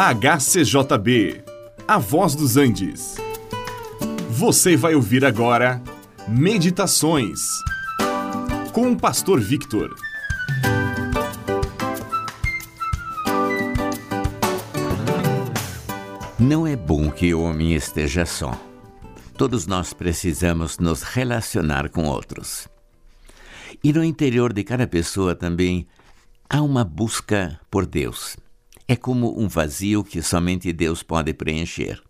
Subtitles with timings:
[0.00, 1.42] HCJB,
[1.88, 3.16] A Voz dos Andes.
[4.30, 5.82] Você vai ouvir agora
[6.28, 7.40] Meditações
[8.72, 9.92] com o Pastor Victor.
[16.38, 18.52] Não é bom que o homem esteja só.
[19.36, 22.68] Todos nós precisamos nos relacionar com outros.
[23.82, 25.88] E no interior de cada pessoa também
[26.48, 28.36] há uma busca por Deus.
[28.90, 32.02] É como um vazio que somente Deus pode preencher.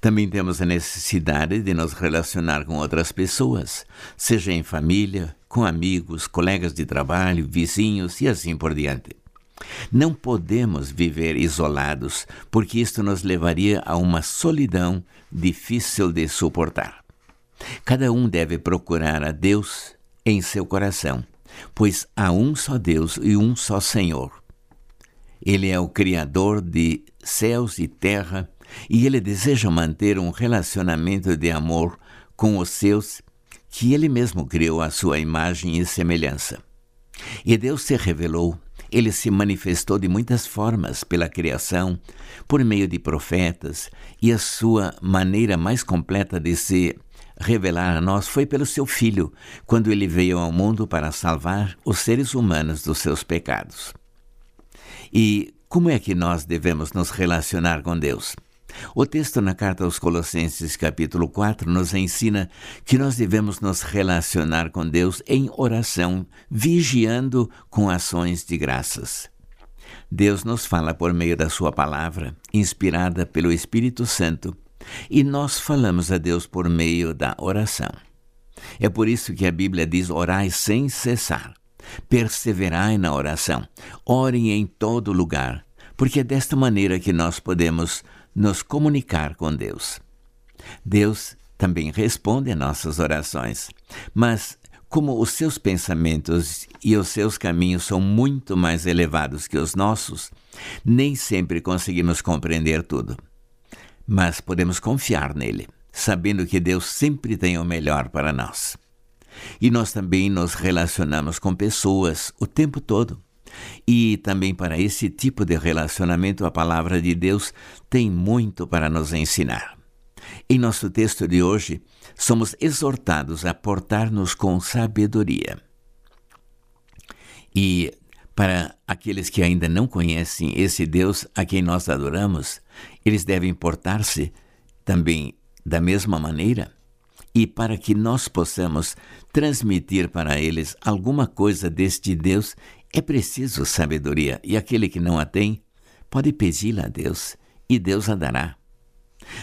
[0.00, 3.84] Também temos a necessidade de nos relacionar com outras pessoas,
[4.16, 9.10] seja em família, com amigos, colegas de trabalho, vizinhos e assim por diante.
[9.92, 17.04] Não podemos viver isolados, porque isto nos levaria a uma solidão difícil de suportar.
[17.84, 19.94] Cada um deve procurar a Deus
[20.24, 21.22] em seu coração,
[21.74, 24.32] pois há um só Deus e um só Senhor.
[25.44, 28.48] Ele é o Criador de céus e terra
[28.88, 31.98] e ele deseja manter um relacionamento de amor
[32.36, 33.22] com os seus
[33.70, 36.62] que ele mesmo criou à sua imagem e semelhança.
[37.44, 38.58] E Deus se revelou,
[38.90, 41.98] ele se manifestou de muitas formas pela criação,
[42.46, 43.90] por meio de profetas,
[44.22, 46.96] e a sua maneira mais completa de se
[47.40, 49.32] revelar a nós foi pelo seu Filho,
[49.66, 53.92] quando ele veio ao mundo para salvar os seres humanos dos seus pecados.
[55.12, 58.34] E como é que nós devemos nos relacionar com Deus?
[58.94, 62.50] O texto na carta aos Colossenses, capítulo 4, nos ensina
[62.84, 69.30] que nós devemos nos relacionar com Deus em oração, vigiando com ações de graças.
[70.10, 74.56] Deus nos fala por meio da Sua palavra, inspirada pelo Espírito Santo,
[75.10, 77.90] e nós falamos a Deus por meio da oração.
[78.80, 81.54] É por isso que a Bíblia diz: orai sem cessar,
[82.08, 83.66] perseverai na oração,
[84.04, 85.64] orem em todo lugar,
[85.96, 88.02] porque é desta maneira que nós podemos
[88.34, 90.00] nos comunicar com Deus.
[90.84, 93.68] Deus também responde a nossas orações,
[94.14, 94.58] mas
[94.88, 100.30] como os seus pensamentos e os seus caminhos são muito mais elevados que os nossos,
[100.84, 103.16] nem sempre conseguimos compreender tudo.
[104.06, 108.78] Mas podemos confiar nele, sabendo que Deus sempre tem o melhor para nós.
[109.60, 113.22] E nós também nos relacionamos com pessoas o tempo todo.
[113.86, 117.52] E também para esse tipo de relacionamento, a palavra de Deus
[117.88, 119.78] tem muito para nos ensinar.
[120.48, 121.82] Em nosso texto de hoje,
[122.14, 125.58] somos exortados a portar-nos com sabedoria.
[127.54, 127.92] E
[128.34, 132.60] para aqueles que ainda não conhecem esse Deus a quem nós adoramos,
[133.04, 134.32] eles devem portar-se
[134.84, 135.34] também
[135.64, 136.77] da mesma maneira.
[137.38, 138.96] E para que nós possamos
[139.32, 142.56] transmitir para eles alguma coisa deste Deus,
[142.92, 145.62] é preciso sabedoria, e aquele que não a tem,
[146.10, 147.36] pode pedi-la a Deus,
[147.70, 148.56] e Deus a dará.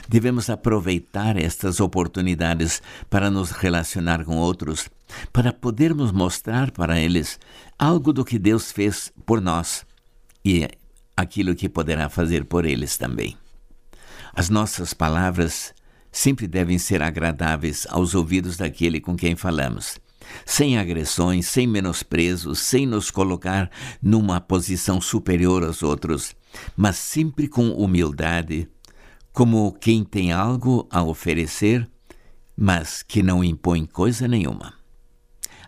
[0.09, 4.89] Devemos aproveitar estas oportunidades para nos relacionar com outros,
[5.31, 7.39] para podermos mostrar para eles
[7.79, 9.85] algo do que Deus fez por nós
[10.44, 10.67] e
[11.16, 13.38] aquilo que poderá fazer por eles também.
[14.33, 15.73] As nossas palavras
[16.18, 20.00] sempre devem ser agradáveis aos ouvidos daquele com quem falamos
[20.46, 23.70] sem agressões, sem menosprezos, sem nos colocar
[24.02, 26.36] numa posição superior aos outros,
[26.75, 28.68] mas sempre com humildade,
[29.31, 31.88] como quem tem algo a oferecer,
[32.56, 34.74] mas que não impõe coisa nenhuma.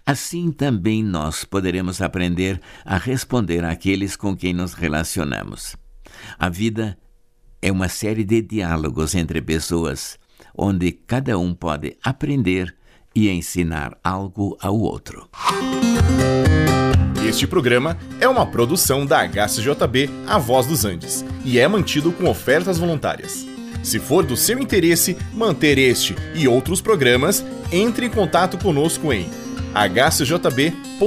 [0.06, 5.76] Assim também nós poderemos aprender a responder àqueles com quem nos relacionamos.
[6.40, 6.98] A vida
[7.62, 10.18] é uma série de diálogos entre pessoas,
[10.58, 12.76] onde cada um pode aprender
[13.16, 15.30] e ensinar algo ao outro.
[17.28, 22.30] Este programa é uma produção da HCJB A Voz dos Andes e é mantido com
[22.30, 23.46] ofertas voluntárias.
[23.84, 29.30] Se for do seu interesse manter este e outros programas, entre em contato conosco em
[29.74, 30.98] hcjb.com.br.